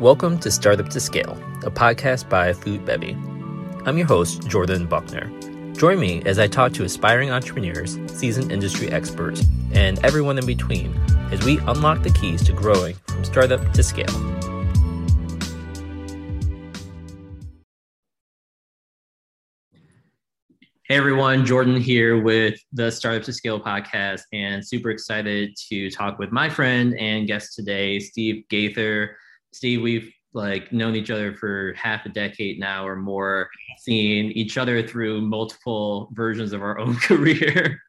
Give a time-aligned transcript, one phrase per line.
[0.00, 1.32] Welcome to Startup to Scale,
[1.64, 3.12] a podcast by Food Bevy.
[3.86, 5.32] I'm your host, Jordan Buckner.
[5.72, 10.94] Join me as I talk to aspiring entrepreneurs, seasoned industry experts, and everyone in between
[11.32, 14.04] as we unlock the keys to growing from startup to scale.
[20.88, 26.18] Hey everyone, Jordan here with the Startup to Scale podcast, and super excited to talk
[26.18, 29.16] with my friend and guest today, Steve Gaither.
[29.56, 34.58] Steve, we've like known each other for half a decade now or more, seeing each
[34.58, 37.80] other through multiple versions of our own career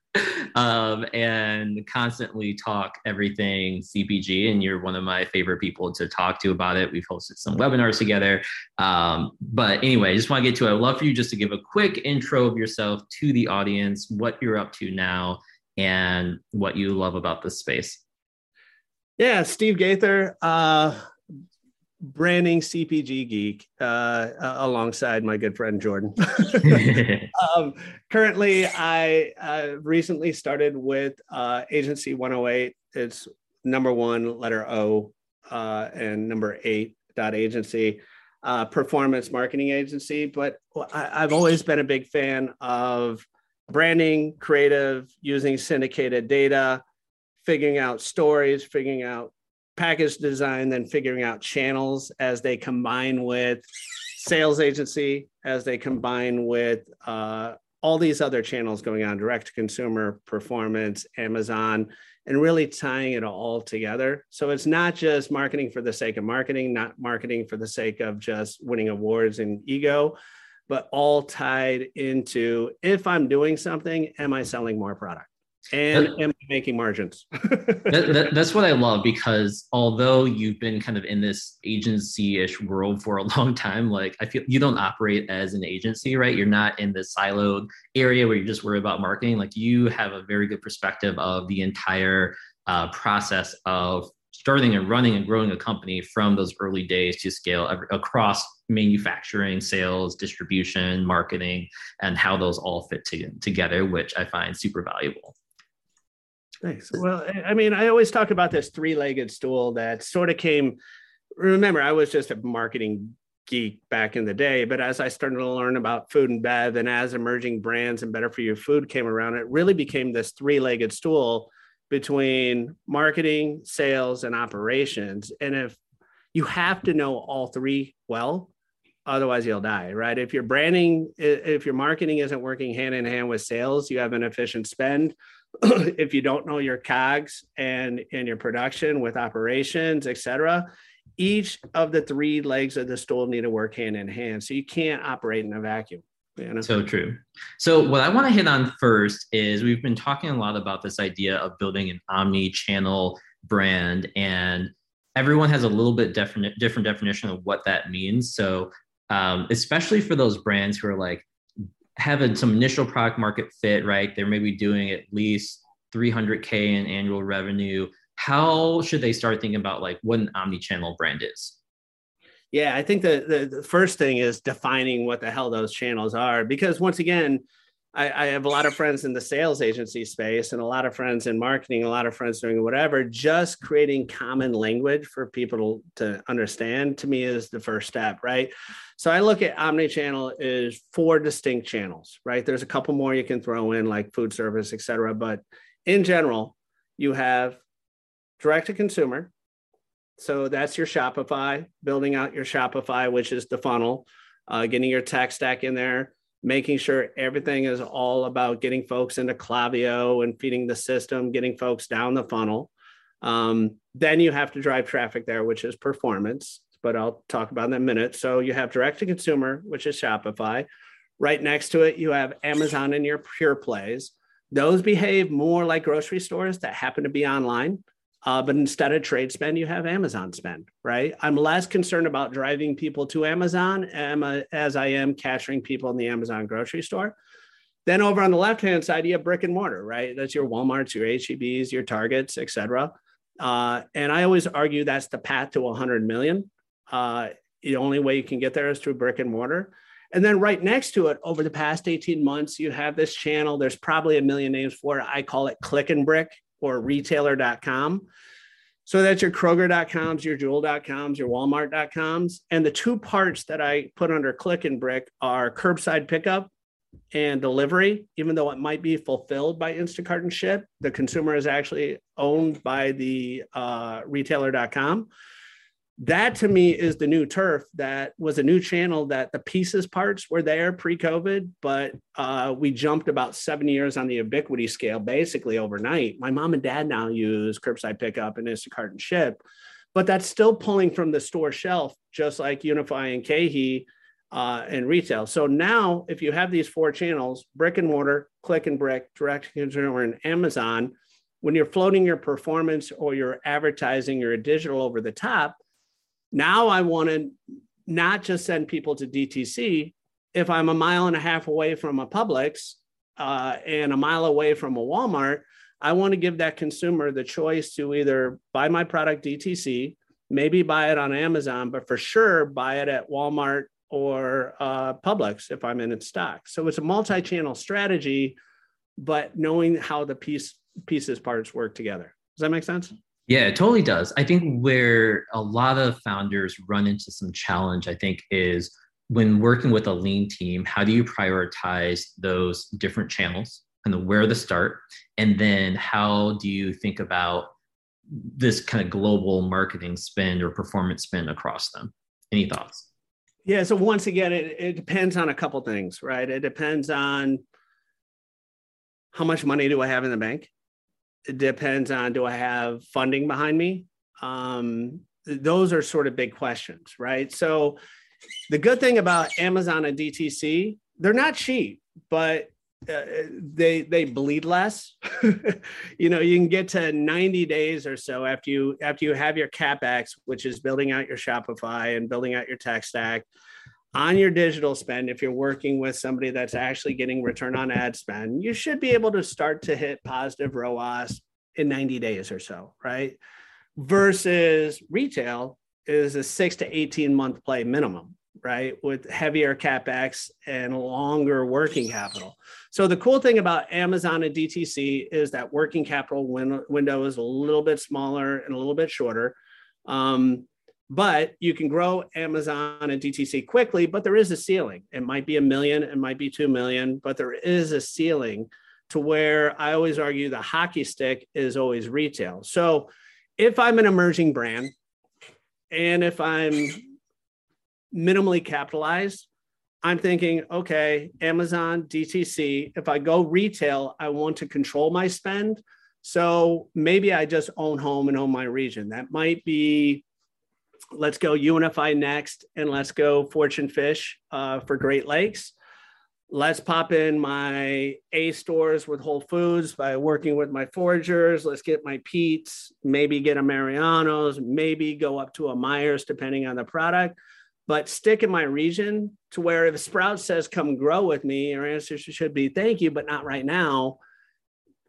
[0.55, 4.49] um, and constantly talk everything CPG.
[4.49, 6.89] And you're one of my favorite people to talk to about it.
[6.89, 8.41] We've hosted some webinars together.
[8.77, 10.73] Um, but anyway, I just want to get to it.
[10.73, 14.09] I'd love for you just to give a quick intro of yourself to the audience,
[14.09, 15.39] what you're up to now,
[15.75, 17.99] and what you love about this space.
[19.17, 20.38] Yeah, Steve Gaither.
[20.41, 20.97] Uh,
[22.00, 26.14] branding CPG geek uh, alongside my good friend Jordan.
[27.56, 27.73] um,
[28.09, 32.76] currently, I uh, recently started with uh, Agency 108.
[32.94, 33.28] It's
[33.64, 35.12] number one, letter O,
[35.50, 38.02] uh, and number eight dot agency,
[38.44, 40.28] uh, performance marketing agency.
[40.28, 43.26] But I, I've always been a big fan of
[43.70, 46.84] branding, creative, using syndicated data,
[47.45, 49.34] figuring out stories, figuring out
[49.78, 53.59] package design, then figuring out channels as they combine with
[54.17, 59.53] sales agency, as they combine with uh, all these other channels going on direct to
[59.53, 61.88] consumer, performance, Amazon,
[62.25, 64.25] and really tying it all together.
[64.30, 68.02] So it's not just marketing for the sake of marketing, not marketing for the sake
[68.02, 70.17] of just winning awards and ego,
[70.67, 75.28] but all tied into if I'm doing something, am I selling more product?
[75.73, 77.26] And am making margins.
[77.32, 82.62] that, that, that's what I love because although you've been kind of in this agency-ish
[82.62, 86.36] world for a long time, like I feel you don't operate as an agency, right?
[86.36, 89.38] You're not in the siloed area where you just worry about marketing.
[89.38, 92.36] Like you have a very good perspective of the entire
[92.67, 97.32] uh, process of starting and running and growing a company from those early days to
[97.32, 101.67] scale across manufacturing, sales, distribution, marketing,
[102.02, 105.36] and how those all fit to, together, which I find super valuable.
[106.62, 106.90] Thanks.
[106.94, 110.78] Well, I mean, I always talk about this three legged stool that sort of came.
[111.36, 113.16] Remember, I was just a marketing
[113.48, 116.76] geek back in the day, but as I started to learn about food and bev
[116.76, 120.32] and as emerging brands and better for you food came around, it really became this
[120.32, 121.50] three legged stool
[121.90, 125.32] between marketing, sales, and operations.
[125.39, 125.78] And if
[126.34, 128.50] you have to know all three well,
[129.06, 133.30] otherwise you'll die right if your branding if your marketing isn't working hand in hand
[133.30, 135.16] with sales you have an efficient spend
[135.98, 140.66] if you don't know your cogs and and your production with operations etc
[141.18, 144.44] each of the three legs of the stool need to work hand in hand.
[144.44, 146.04] So you can't operate in a vacuum
[146.38, 146.62] you know?
[146.62, 147.18] so true.
[147.57, 150.81] So what i want to hit on first is we've been talking a lot about
[150.81, 154.69] this idea of building an omni-channel brand and
[155.16, 158.36] everyone has a little bit different different definition of what that means.
[158.36, 158.72] So
[159.10, 161.25] um, especially for those brands who are like
[161.97, 164.15] having some initial product market fit, right?
[164.15, 165.62] They're maybe doing at least
[165.94, 167.88] 300K in annual revenue.
[168.15, 171.57] How should they start thinking about like what an omni-channel brand is?
[172.51, 176.13] Yeah, I think the, the, the first thing is defining what the hell those channels
[176.13, 176.45] are.
[176.45, 177.41] Because once again,
[177.97, 180.85] I, I, have a lot of friends in the sales agency space and a lot
[180.85, 183.03] of friends in marketing, a lot of friends doing whatever.
[183.03, 188.53] Just creating common language for people to, understand to me is the first step, right?
[188.97, 192.45] So I look at omni-channel is four distinct channels, right?
[192.45, 195.15] There's a couple more you can throw in like food service, et cetera.
[195.15, 195.41] But
[195.88, 196.56] in general,
[196.97, 197.57] you have
[198.39, 199.31] direct to consumer.
[200.19, 204.06] So that's your Shopify, building out your Shopify, which is the funnel,
[204.47, 206.13] uh, getting your tech stack in there
[206.44, 211.57] making sure everything is all about getting folks into Klaviyo and feeding the system, getting
[211.57, 212.69] folks down the funnel.
[213.21, 217.67] Um, then you have to drive traffic there, which is performance, but I'll talk about
[217.67, 218.15] in a minute.
[218.15, 220.65] So you have direct to consumer, which is Shopify.
[221.19, 224.12] Right next to it, you have Amazon and your pure plays.
[224.51, 227.83] Those behave more like grocery stores that happen to be online.
[228.27, 231.13] Uh, but instead of trade spend, you have Amazon spend, right?
[231.21, 236.09] I'm less concerned about driving people to Amazon as I am capturing people in the
[236.09, 237.15] Amazon grocery store.
[237.85, 240.13] Then over on the left hand side, you have brick and mortar, right?
[240.13, 242.91] That's your WalMarts, your HEBs, your Targets, et cetera.
[243.39, 246.51] Uh, and I always argue that's the path to 100 million.
[246.91, 247.29] Uh,
[247.63, 249.71] the only way you can get there is through brick and mortar.
[250.13, 253.57] And then right next to it, over the past 18 months, you have this channel.
[253.57, 255.06] There's probably a million names for it.
[255.07, 256.27] I call it Click and Brick
[256.62, 258.07] or retailer.com.
[258.86, 262.42] So that's your Kroger.coms, your Jewel.coms, your Walmart.coms.
[262.51, 266.50] And the two parts that I put under click and brick are curbside pickup
[267.13, 271.48] and delivery, even though it might be fulfilled by Instacart and ship, the consumer is
[271.48, 275.10] actually owned by the uh, retailer.com
[275.99, 279.88] that to me is the new turf that was a new channel that the pieces
[279.88, 284.99] parts were there pre-covid but uh, we jumped about seven years on the ubiquity scale
[284.99, 286.17] basically overnight.
[286.19, 289.41] My mom and dad now use curbside pickup and instacart and ship
[289.95, 293.85] but that's still pulling from the store shelf just like UNFI and KeHE
[294.31, 295.25] uh, and retail.
[295.25, 299.51] So now if you have these four channels brick and mortar click and brick direct
[299.53, 300.93] consumer and amazon
[301.41, 305.55] when you're floating your performance or your advertising or digital over the top
[306.31, 307.31] now I want to
[307.85, 309.94] not just send people to DTC.
[310.33, 312.74] If I'm a mile and a half away from a Publix
[313.18, 315.41] uh, and a mile away from a Walmart,
[315.81, 319.95] I want to give that consumer the choice to either buy my product DTC,
[320.29, 325.51] maybe buy it on Amazon, but for sure buy it at Walmart or uh, Publix
[325.51, 326.47] if I'm in stock.
[326.47, 328.35] So it's a multi-channel strategy,
[328.97, 332.13] but knowing how the piece pieces parts work together.
[332.35, 332.94] Does that make sense?
[333.27, 334.13] Yeah, it totally does.
[334.15, 338.74] I think where a lot of founders run into some challenge, I think, is
[339.09, 344.25] when working with a lean team, how do you prioritize those different channels and where
[344.25, 344.79] to start?
[345.18, 347.45] And then how do you think about
[348.09, 351.94] this kind of global marketing spend or performance spend across them?
[352.31, 352.91] Any thoughts?
[353.45, 353.63] Yeah.
[353.63, 356.29] So once again, it, it depends on a couple things, right?
[356.29, 357.39] It depends on
[359.12, 360.50] how much money do I have in the bank?
[361.27, 363.85] It depends on do I have funding behind me?
[364.21, 367.31] Um, those are sort of big questions, right?
[367.31, 367.77] So
[368.49, 372.49] the good thing about Amazon and DTC, they're not cheap, but
[372.87, 374.95] uh, they they bleed less.
[375.97, 379.37] you know, you can get to 90 days or so after you after you have
[379.37, 383.23] your capex, which is building out your Shopify and building out your tech stack
[383.94, 387.95] on your digital spend, if you're working with somebody that's actually getting return on ad
[387.95, 391.22] spend, you should be able to start to hit positive ROAS
[391.56, 393.18] in 90 days or so, right?
[393.78, 398.75] Versus retail is a six to 18 month play minimum, right?
[398.84, 402.36] With heavier capex and longer working capital.
[402.72, 407.18] So the cool thing about Amazon and DTC is that working capital win- window is
[407.18, 409.36] a little bit smaller and a little bit shorter.
[409.86, 410.45] Um,
[410.89, 414.84] but you can grow Amazon and DTC quickly, but there is a ceiling.
[414.92, 418.50] It might be a million, it might be 2 million, but there is a ceiling
[418.89, 422.44] to where I always argue the hockey stick is always retail.
[422.44, 422.89] So
[423.38, 424.69] if I'm an emerging brand
[425.72, 426.69] and if I'm
[427.94, 429.28] minimally capitalized,
[429.84, 435.62] I'm thinking, okay, Amazon, DTC, if I go retail, I want to control my spend.
[436.01, 438.89] So maybe I just own home and own my region.
[438.89, 440.06] That might be
[440.92, 445.54] let's go UNFI next and let's go Fortune Fish uh, for Great Lakes.
[446.30, 451.45] Let's pop in my A stores with Whole Foods by working with my foragers.
[451.45, 456.45] Let's get my Pete's, maybe get a Mariano's, maybe go up to a Meijers depending
[456.45, 457.18] on the product,
[457.66, 461.66] but stick in my region to where if Sprout says come grow with me, your
[461.66, 464.00] answer should be thank you, but not right now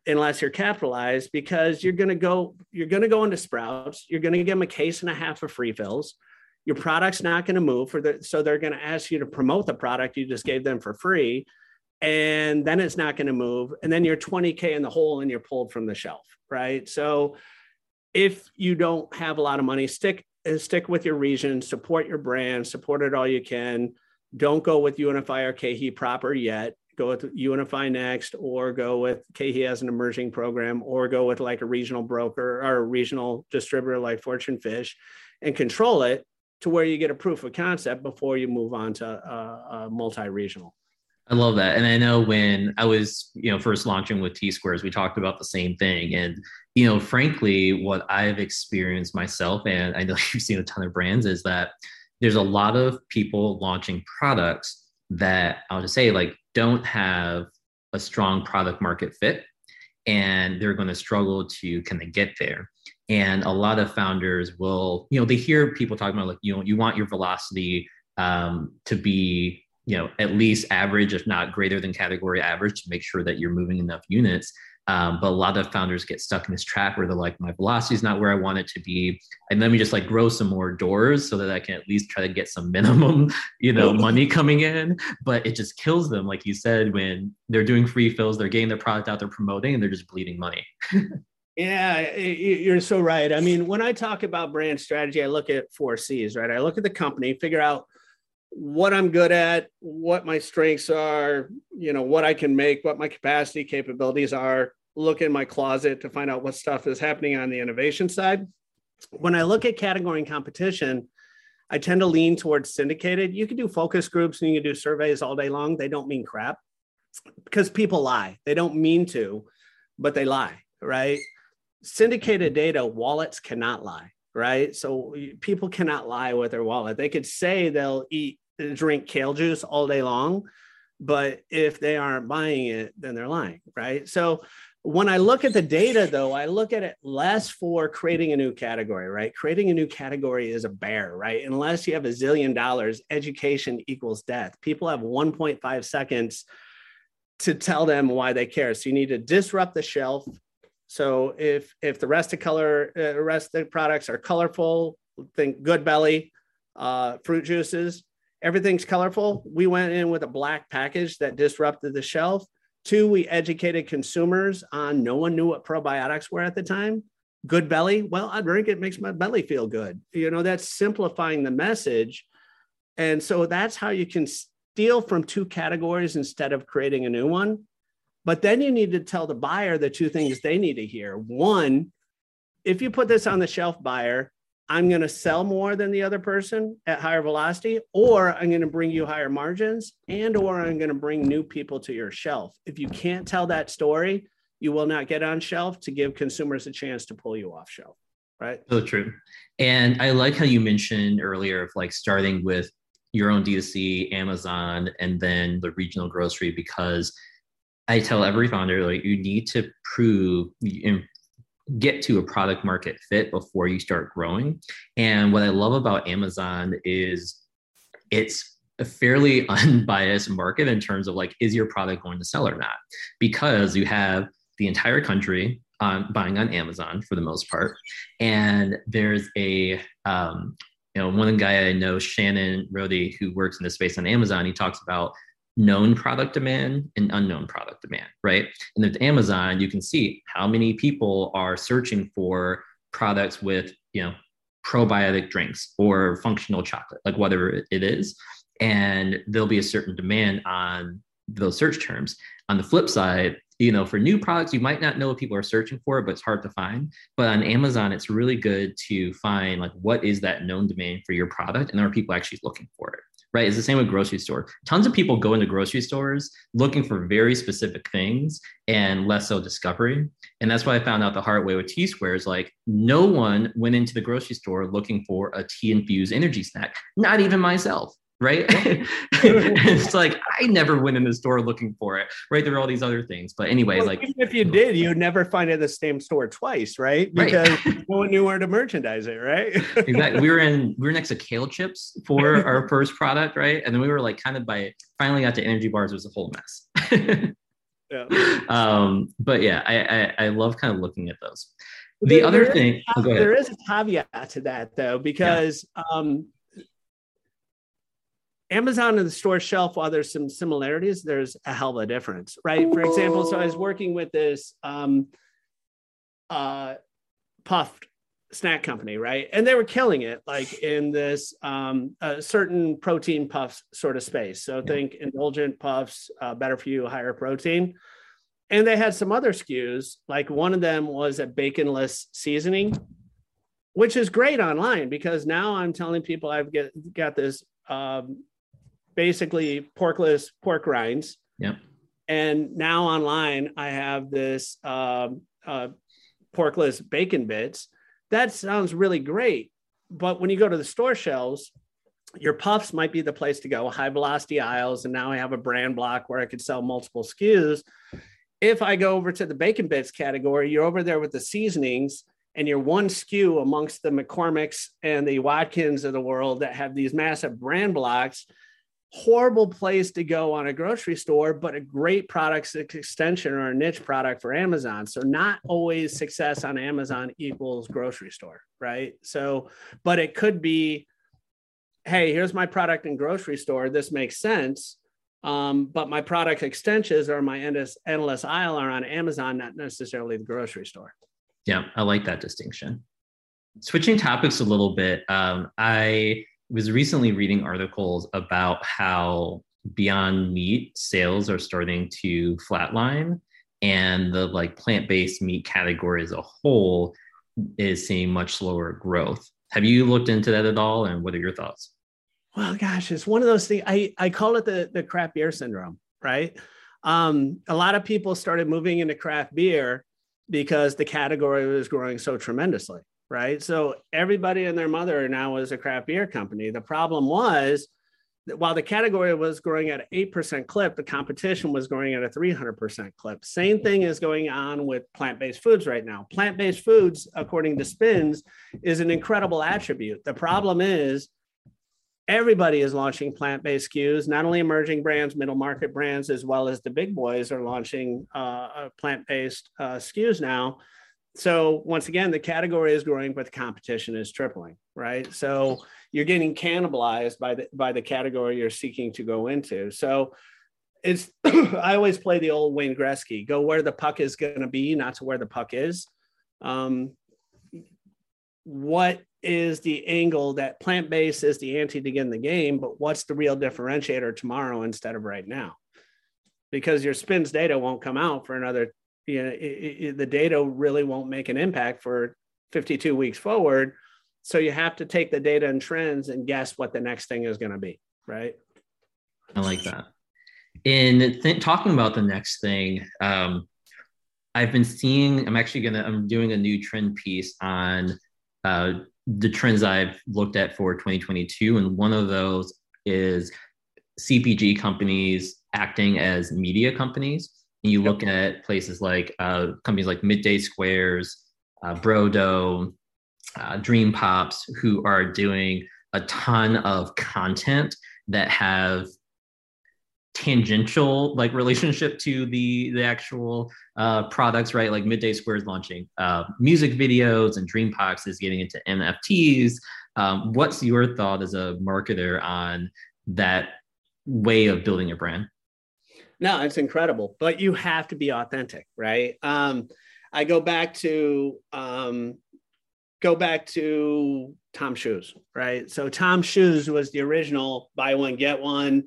[0.08, 4.20] unless you're capitalized because you're going to go you're going to go into sprouts you're
[4.20, 6.14] going to give them a case and a half of free fills.
[6.64, 9.26] Your product's not going to move for the so they're going to ask you to
[9.26, 11.46] promote the product you just gave them for free
[12.00, 15.30] and then it's not going to move and then you're 20k in the hole and
[15.30, 16.88] you're pulled from the shelf right?
[16.88, 17.36] So
[18.14, 22.06] if you don't have a lot of money stick uh, stick with your region support
[22.06, 23.92] your brand support it all you can.
[24.36, 29.22] Don't go with UNFI or KeHE proper yet go with UNFI next, or go with
[29.32, 33.46] KeHE as an emerging program, or go with like a regional broker or a regional
[33.50, 34.96] distributor like Fortune Fish
[35.40, 36.26] and control it
[36.62, 40.74] to where you get a proof of concept before you move on to a multi-regional.
[41.30, 41.76] I love that.
[41.76, 45.18] And I know when I was, you know, first launching with T Squares, we talked
[45.18, 46.14] about the same thing.
[46.14, 46.42] And,
[46.74, 50.92] you know, frankly, what I've experienced myself, and I know you've seen a ton of
[50.92, 51.72] brands, is that
[52.20, 57.46] there's a lot of people launching products that I'll just say like don't have
[57.92, 59.44] a strong product market fit
[60.06, 62.70] and they're going to struggle to kind of get there?
[63.08, 66.54] And a lot of founders will you know they hear people talking about like you
[66.54, 71.52] know you want your velocity um, to be you know at least average if not
[71.52, 74.52] greater than category average to make sure that you're moving enough units
[74.88, 77.52] um, but a lot of founders get stuck in this trap where they're like, my
[77.52, 79.20] velocity is not where I want it to be.
[79.50, 82.08] And let me just like grow some more doors so that I can at least
[82.08, 83.30] try to get some minimum,
[83.60, 84.96] you know, money coming in.
[85.24, 88.68] But it just kills them, like you said, when they're doing free fills, they're getting
[88.68, 90.66] their product out, they're promoting, and they're just bleeding money.
[91.58, 93.32] Yeah, you're so right.
[93.32, 96.52] I mean, when I talk about brand strategy, I look at four C's, right?
[96.52, 97.86] I look at the company, figure out
[98.50, 102.96] what I'm good at, what my strengths are, you know, what I can make, what
[102.96, 107.36] my capacity capabilities are, look in my closet to find out what stuff is happening
[107.36, 108.46] on the innovation side.
[109.10, 111.08] When I look at category and competition,
[111.70, 113.34] I tend to lean towards syndicated.
[113.34, 115.76] You can do focus groups and you can do surveys all day long.
[115.76, 116.58] They don't mean crap
[117.44, 118.38] because people lie.
[118.44, 119.44] They don't mean to,
[119.98, 121.20] but they lie, right?
[121.84, 124.74] Syndicated data, wallets cannot lie, right?
[124.74, 126.96] So people cannot lie with their wallet.
[126.96, 128.40] They could say they'll eat,
[128.74, 130.42] drink kale juice all day long,
[130.98, 134.08] but if they aren't buying it, then they're lying, right?
[134.08, 134.42] So
[134.82, 138.36] when I look at the data, though, I look at it less for creating a
[138.36, 139.34] new category, right?
[139.34, 141.44] Creating a new category is a bear, right?
[141.44, 144.56] Unless you have a zillion dollars, education equals death.
[144.60, 146.44] People have 1.5 seconds
[147.40, 148.72] to tell them why they care.
[148.74, 150.26] So you need to disrupt the shelf.
[150.86, 154.96] So if if the rest of color, uh, rest of the products are colorful,
[155.36, 156.30] think Goodbelly,
[156.76, 158.04] uh, fruit juices,
[158.42, 159.42] everything's colorful.
[159.44, 162.46] We went in with a black package that disrupted the shelf
[162.84, 167.04] Two, we educated consumers on no one knew what probiotics were at the time.
[167.46, 168.02] Good belly.
[168.02, 170.00] well, I drink it, makes my belly feel good.
[170.12, 172.26] You know, that's simplifying the message.
[172.96, 177.26] And so that's how you can steal from two categories instead of creating a new
[177.26, 177.64] one.
[178.24, 181.16] But then you need to tell the buyer the two things they need to hear.
[181.16, 181.92] One,
[182.64, 184.32] if you put this on the shelf, buyer,
[184.68, 188.60] I'm going to sell more than the other person at higher velocity, or I'm going
[188.60, 192.10] to bring you higher margins, and or I'm going to bring new people to your
[192.10, 192.54] shelf.
[192.66, 194.26] If you can't tell that story,
[194.60, 197.70] you will not get on shelf to give consumers a chance to pull you off
[197.70, 197.96] shelf.
[198.40, 198.60] Right.
[198.68, 199.12] So true.
[199.58, 202.70] And I like how you mentioned earlier of like starting with
[203.12, 207.12] your own D2C, Amazon, and then the regional grocery because
[207.88, 210.48] I tell every founder like you need to prove
[211.78, 214.60] get to a product market fit before you start growing.
[214.96, 217.36] And what I love about Amazon is
[218.10, 222.48] it's a fairly unbiased market in terms of like, is your product going to sell
[222.48, 222.76] or not?
[223.18, 227.76] Because you have the entire country on buying on Amazon for the most part.
[228.18, 230.56] And there's a, um,
[230.94, 234.44] you know, one guy I know, Shannon Rody, who works in the space on Amazon,
[234.44, 235.12] he talks about
[235.58, 238.46] known product demand and unknown product demand, right?
[238.76, 242.62] And with Amazon, you can see how many people are searching for
[242.92, 244.14] products with, you know,
[244.64, 248.16] probiotic drinks or functional chocolate, like whatever it is.
[248.60, 252.16] And there'll be a certain demand on those search terms.
[252.48, 255.36] On the flip side, you know, for new products, you might not know what people
[255.36, 256.92] are searching for, but it's hard to find.
[257.16, 261.14] But on Amazon, it's really good to find like what is that known demand for
[261.14, 263.00] your product and are people actually looking for it
[263.38, 263.46] right?
[263.46, 264.48] It's the same with grocery store.
[264.66, 269.40] Tons of people go into grocery stores looking for very specific things and less so
[269.40, 270.08] discovery.
[270.40, 272.26] And that's why I found out the hard way with T squares.
[272.26, 276.74] Like no one went into the grocery store looking for a tea infused energy snack,
[276.96, 278.46] not even myself right?
[279.12, 282.42] it's like I never went in the store looking for it, right?
[282.42, 285.24] There were all these other things, but anyway, well, like if you did, you'd never
[285.24, 287.12] find it at the same store twice, right?
[287.14, 287.84] Because right.
[287.88, 289.54] no one knew where to merchandise it, right?
[289.76, 290.20] exactly.
[290.20, 293.62] We were in we were next to kale chips for our first product, right?
[293.64, 296.06] And then we were like kind of by finally got to energy bars It was
[296.06, 297.30] a whole mess.
[297.90, 298.40] yeah.
[298.48, 301.52] Um, but yeah, I, I I love kind of looking at those.
[302.00, 305.66] The there, other there thing, is, oh, there is a caveat to that though, because
[305.76, 305.82] yeah.
[305.92, 306.26] um,
[308.50, 312.38] Amazon and the store shelf, while there's some similarities, there's a hell of a difference,
[312.44, 312.72] right?
[312.72, 315.08] For example, so I was working with this um,
[316.30, 316.74] uh,
[317.44, 317.86] puffed
[318.32, 319.28] snack company, right?
[319.32, 324.42] And they were killing it, like in this um, certain protein puffs sort of space.
[324.44, 327.74] So think indulgent puffs, uh, better for you, higher protein.
[328.50, 332.74] And they had some other SKUs, like one of them was a baconless seasoning,
[333.74, 338.24] which is great online because now I'm telling people I've get, got this um,
[338.98, 341.18] basically porkless pork rinds.
[341.38, 341.54] Yeah.
[342.08, 345.68] And now online, I have this um, uh,
[346.36, 347.68] porkless bacon bits.
[348.10, 349.52] That sounds really great.
[349.88, 351.52] But when you go to the store shelves,
[352.18, 354.84] your puffs might be the place to go, high velocity aisles.
[354.84, 357.62] And now I have a brand block where I could sell multiple SKUs.
[358.40, 362.02] If I go over to the bacon bits category, you're over there with the seasonings
[362.34, 366.74] and you're one SKU amongst the McCormick's and the Watkins of the world that have
[366.74, 368.26] these massive brand blocks
[368.90, 373.54] horrible place to go on a grocery store, but a great product extension or a
[373.54, 374.86] niche product for Amazon.
[374.86, 378.94] So not always success on Amazon equals grocery store, right?
[379.02, 379.50] So,
[379.84, 380.86] but it could be,
[381.84, 383.68] hey, here's my product in grocery store.
[383.68, 384.78] This makes sense.
[385.22, 390.16] Um, but my product extensions or my endless, endless aisle are on Amazon, not necessarily
[390.16, 390.94] the grocery store.
[391.44, 392.84] Yeah, I like that distinction.
[393.60, 399.42] Switching topics a little bit, um, I was recently reading articles about how
[399.74, 403.20] Beyond Meat sales are starting to flatline,
[403.60, 406.94] and the like plant-based meat category as a whole
[407.58, 409.28] is seeing much slower growth.
[409.50, 411.72] Have you looked into that at all, and what are your thoughts?
[412.36, 413.64] Well, gosh, it's one of those things.
[413.66, 416.36] I I call it the the craft beer syndrome, right?
[416.84, 419.84] Um, a lot of people started moving into craft beer
[420.30, 423.42] because the category was growing so tremendously, right?
[423.42, 426.50] So everybody and their mother now is a craft beer company.
[426.50, 427.68] The problem was
[428.26, 432.02] that while the category was growing at an 8% clip, the competition was growing at
[432.02, 433.24] a 300% clip.
[433.24, 436.06] Same thing is going on with plant based foods right now.
[436.12, 438.22] Plant based foods, according to Spins,
[438.62, 440.04] is an incredible attribute.
[440.04, 441.08] The problem is,
[442.08, 444.08] everybody is launching plant-based SKUs.
[444.08, 448.06] Not only emerging brands, middle market brands, as well as the big boys are launching
[448.14, 450.58] uh, plant-based uh, SKUs now.
[451.18, 455.12] So once again, the category is growing, but the competition is tripling, right?
[455.12, 459.72] So you're getting cannibalized by the by the category you're seeking to go into.
[459.72, 460.14] So
[460.84, 464.46] it's I always play the old Wayne Gretzky: go where the puck is going to
[464.46, 465.88] be, not to where the puck is.
[466.40, 466.92] Um,
[468.44, 472.58] what is the angle that plant based is the ante to get in the game,
[472.58, 475.56] but what's the real differentiator tomorrow instead of right now?
[476.52, 478.72] Because your spins data won't come out for another,
[479.08, 482.16] you know, it, it, the data really won't make an impact for
[482.52, 483.74] 52 weeks forward.
[484.22, 487.24] So you have to take the data and trends and guess what the next thing
[487.24, 488.36] is going to be, right?
[489.34, 489.86] I like that.
[490.64, 493.48] In th- talking about the next thing, um,
[494.34, 497.98] I've been seeing, I'm actually to, I'm doing a new trend piece on
[498.44, 498.72] uh,
[499.06, 501.56] the trends I've looked at for 2022.
[501.56, 502.52] And one of those
[502.84, 503.32] is
[503.98, 507.30] CPG companies acting as media companies.
[507.64, 507.90] And you yep.
[507.90, 511.24] look at places like uh, companies like Midday Squares,
[511.62, 512.72] uh, Brodo,
[513.38, 517.74] uh, Dream Pops, who are doing a ton of content
[518.08, 518.86] that have
[520.14, 524.70] tangential like relationship to the the actual uh, products, right?
[524.70, 529.54] Like Midday Squares launching uh, music videos, and Dream Pops is getting into NFTs.
[529.96, 532.70] Um, what's your thought as a marketer on
[533.08, 533.48] that
[534.06, 535.26] way of building a brand?
[536.20, 539.14] No, it's incredible, but you have to be authentic, right?
[539.22, 539.68] Um,
[540.12, 542.18] I go back to um,
[543.00, 545.70] go back to Tom Shoes, right?
[545.70, 548.84] So Tom Shoes was the original buy one get one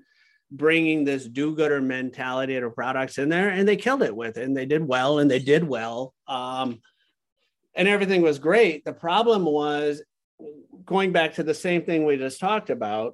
[0.51, 4.55] bringing this do-gooder mentality to products in there and they killed it with it and
[4.55, 6.81] they did well and they did well um,
[7.73, 10.03] and everything was great the problem was
[10.85, 13.13] going back to the same thing we just talked about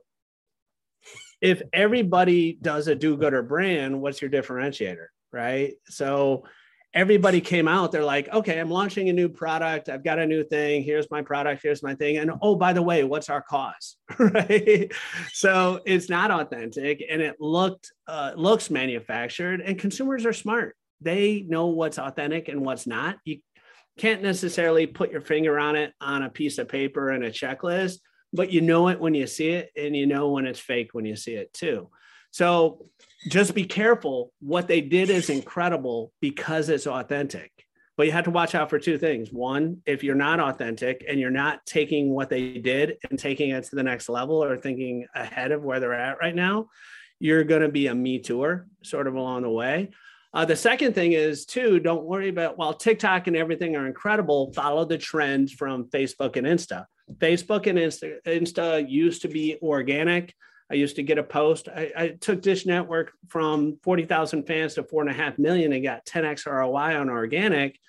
[1.41, 5.73] if everybody does a do-gooder brand what's your differentiator right?
[5.87, 6.45] So
[6.93, 9.89] everybody came out they're like okay i'm launching a new product.
[9.89, 10.83] I've got a new thing.
[10.83, 11.61] Here's my product.
[11.61, 12.17] Here's my thing.
[12.17, 13.97] And oh by the way what's our cost?
[14.19, 14.91] Right?
[15.33, 20.75] So it's not authentic and it looked uh, looks manufactured and consumers are smart.
[21.01, 23.17] They know what's authentic and what's not.
[23.25, 23.39] You
[23.97, 27.99] can't necessarily put your finger on it on a piece of paper and a checklist
[28.33, 31.05] but you know it when you see it and you know when it's fake when
[31.05, 31.89] you see it too
[32.31, 32.87] so
[33.29, 34.31] just be careful.
[34.39, 37.51] What they did is incredible because it's authentic.
[37.95, 39.31] But you have to watch out for two things.
[39.31, 43.63] One, if you're not authentic and you're not taking what they did and taking it
[43.65, 46.67] to the next level or thinking ahead of where they're at right now,
[47.19, 49.89] you're going to be a me tour sort of along the way.
[50.31, 54.53] Uh, the second thing is too, don't worry about while TikTok and everything are incredible,
[54.53, 56.85] follow the trends from Facebook and Insta.
[57.15, 60.33] Facebook and Insta, Insta used to be organic.
[60.69, 61.69] I used to get a post.
[61.69, 65.83] I, I took Dish Network from 40,000 fans to four and a half million and
[65.83, 67.79] got 10x ROI on organic.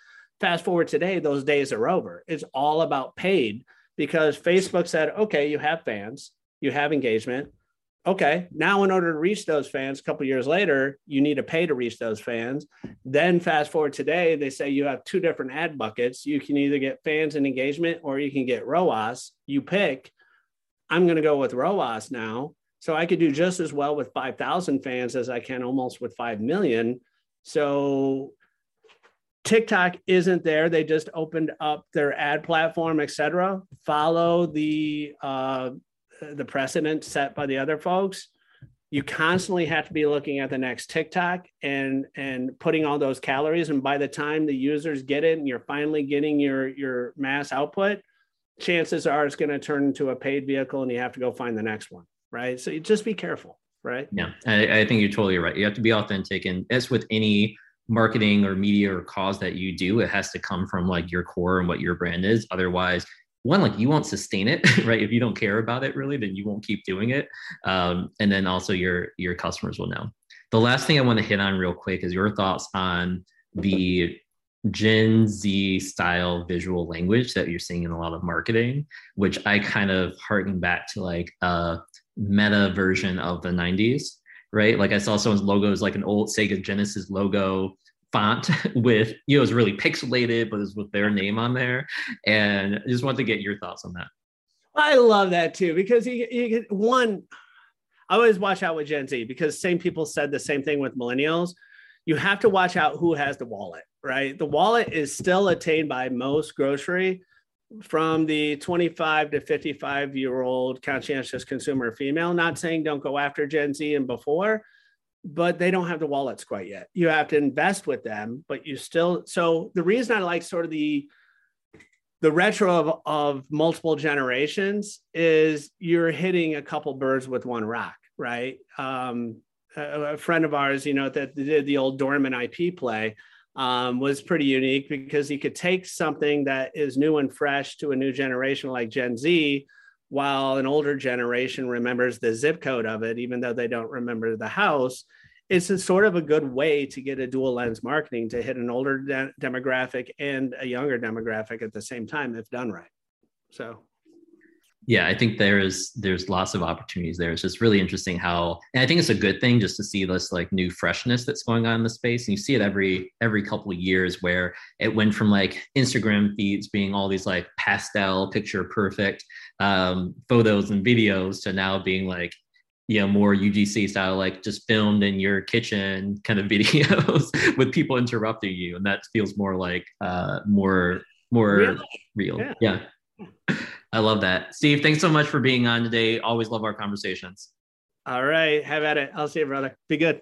[0.41, 2.23] Fast forward today, those days are over.
[2.29, 3.65] It's all about paid
[3.97, 7.53] because Facebook said, okay, you have fans, you have engagement.
[8.07, 11.43] Okay, now in order to reach those fans a couple years later, you need to
[11.43, 12.67] pay to reach those fans.
[13.05, 16.25] Then fast forward today, they say you have two different ad buckets.
[16.25, 19.33] You can either get fans and engagement or you can get ROAS.
[19.47, 20.11] You pick.
[20.89, 24.13] I'm going to go with ROAS now so I could do just as well with
[24.13, 27.01] 5,000 fans as I can almost with 5 million.
[27.43, 28.33] So
[29.45, 30.69] TikTok isn't there.
[30.69, 33.63] They just opened up their ad platform, etc.
[33.85, 35.71] Follow the uh,
[36.21, 38.29] the precedent set by the other folks.
[38.91, 43.21] You constantly have to be looking at the next TikTok and and putting all those
[43.21, 43.69] calories.
[43.69, 47.53] And by the time the users get it and you're finally getting your your mass
[47.53, 48.01] output,
[48.61, 51.33] chances are it's going to turn into a paid vehicle and you have to go
[51.33, 52.59] find the next one right?
[52.59, 54.09] So you just be careful, right?
[54.13, 55.57] Yeah, I, I think you're totally right.
[55.57, 57.57] You have to be authentic, and as with any
[57.89, 61.23] marketing or media or cause that you do, it has to come from like your
[61.23, 62.47] core and what your brand is.
[62.51, 63.07] Otherwise,
[63.43, 65.03] one like you won't sustain it right?
[65.03, 67.29] If you don't care about it really then you won't keep doing it.
[67.65, 70.11] Um, and then also your your customers will know.
[70.51, 73.25] The last thing i want to hit on real quick is your thoughts on
[73.55, 74.17] the
[74.71, 79.59] gen z style visual language that you're seeing in a lot of marketing which i
[79.59, 81.79] kind of harken back to like a
[82.17, 84.03] meta version of the 90s
[84.53, 84.79] right?
[84.79, 87.77] Like i saw someone's logo is like an old sega genesis logo
[88.13, 91.87] font with you know it's really pixelated but it's with their name on there.
[92.27, 94.09] And i just want to get your thoughts on that.
[94.75, 97.23] I love that too because you, you one
[98.09, 100.97] i always watch out with gen z because same people said the same thing with
[100.97, 101.55] millennials.
[102.07, 104.39] You have to watch out who has the wallet right?
[104.39, 107.23] The wallet is still attained by most grocery
[107.83, 112.33] from the 25 to 55 year old conscientious consumer female.
[112.33, 114.63] Not saying don't go after gen z and before
[115.25, 116.89] but they don't have the wallets quite yet.
[116.95, 119.25] You have to invest with them, but you still.
[119.27, 121.09] So the reason I like sort of the
[122.21, 127.95] the retro of, of multiple generations is you're hitting a couple birds with one rock,
[128.17, 128.59] right?
[128.77, 129.37] Um,
[129.77, 133.15] a, a, friend of ours, you know, that did the old Dorman IP play
[133.55, 137.93] um, was pretty unique because he could take something that is new and fresh to
[137.93, 139.67] a new generation like Gen Z,
[140.09, 144.37] while an older generation remembers the zip code of it, even though they don't remember
[144.37, 145.05] the house,
[145.49, 148.57] it's a sort of a good way to get a dual lens marketing to hit
[148.57, 152.91] an older de- demographic and a younger demographic at the same time if done right.
[153.51, 153.83] So
[154.89, 158.83] yeah i think there's there's lots of opportunities there it's just really interesting how and
[158.83, 161.67] i think it's a good thing just to see this like new freshness that's going
[161.67, 164.93] on in the space and you see it every every couple of years where it
[164.93, 169.25] went from like instagram feeds being all these like pastel picture perfect
[169.61, 172.33] um, photos and videos to now being like
[172.87, 177.71] you know more UGC style, like just filmed in your kitchen kind of videos with
[177.71, 181.79] people interrupting you, and that feels more like uh, more more real.
[182.17, 182.41] real.
[182.61, 182.81] Yeah.
[183.51, 183.57] yeah.
[183.93, 184.55] I love that.
[184.55, 186.21] Steve, thanks so much for being on today.
[186.21, 187.51] Always love our conversations.
[188.07, 188.65] All right.
[188.65, 189.11] Have at it.
[189.15, 189.77] I'll see you, brother.
[189.89, 190.21] Be good.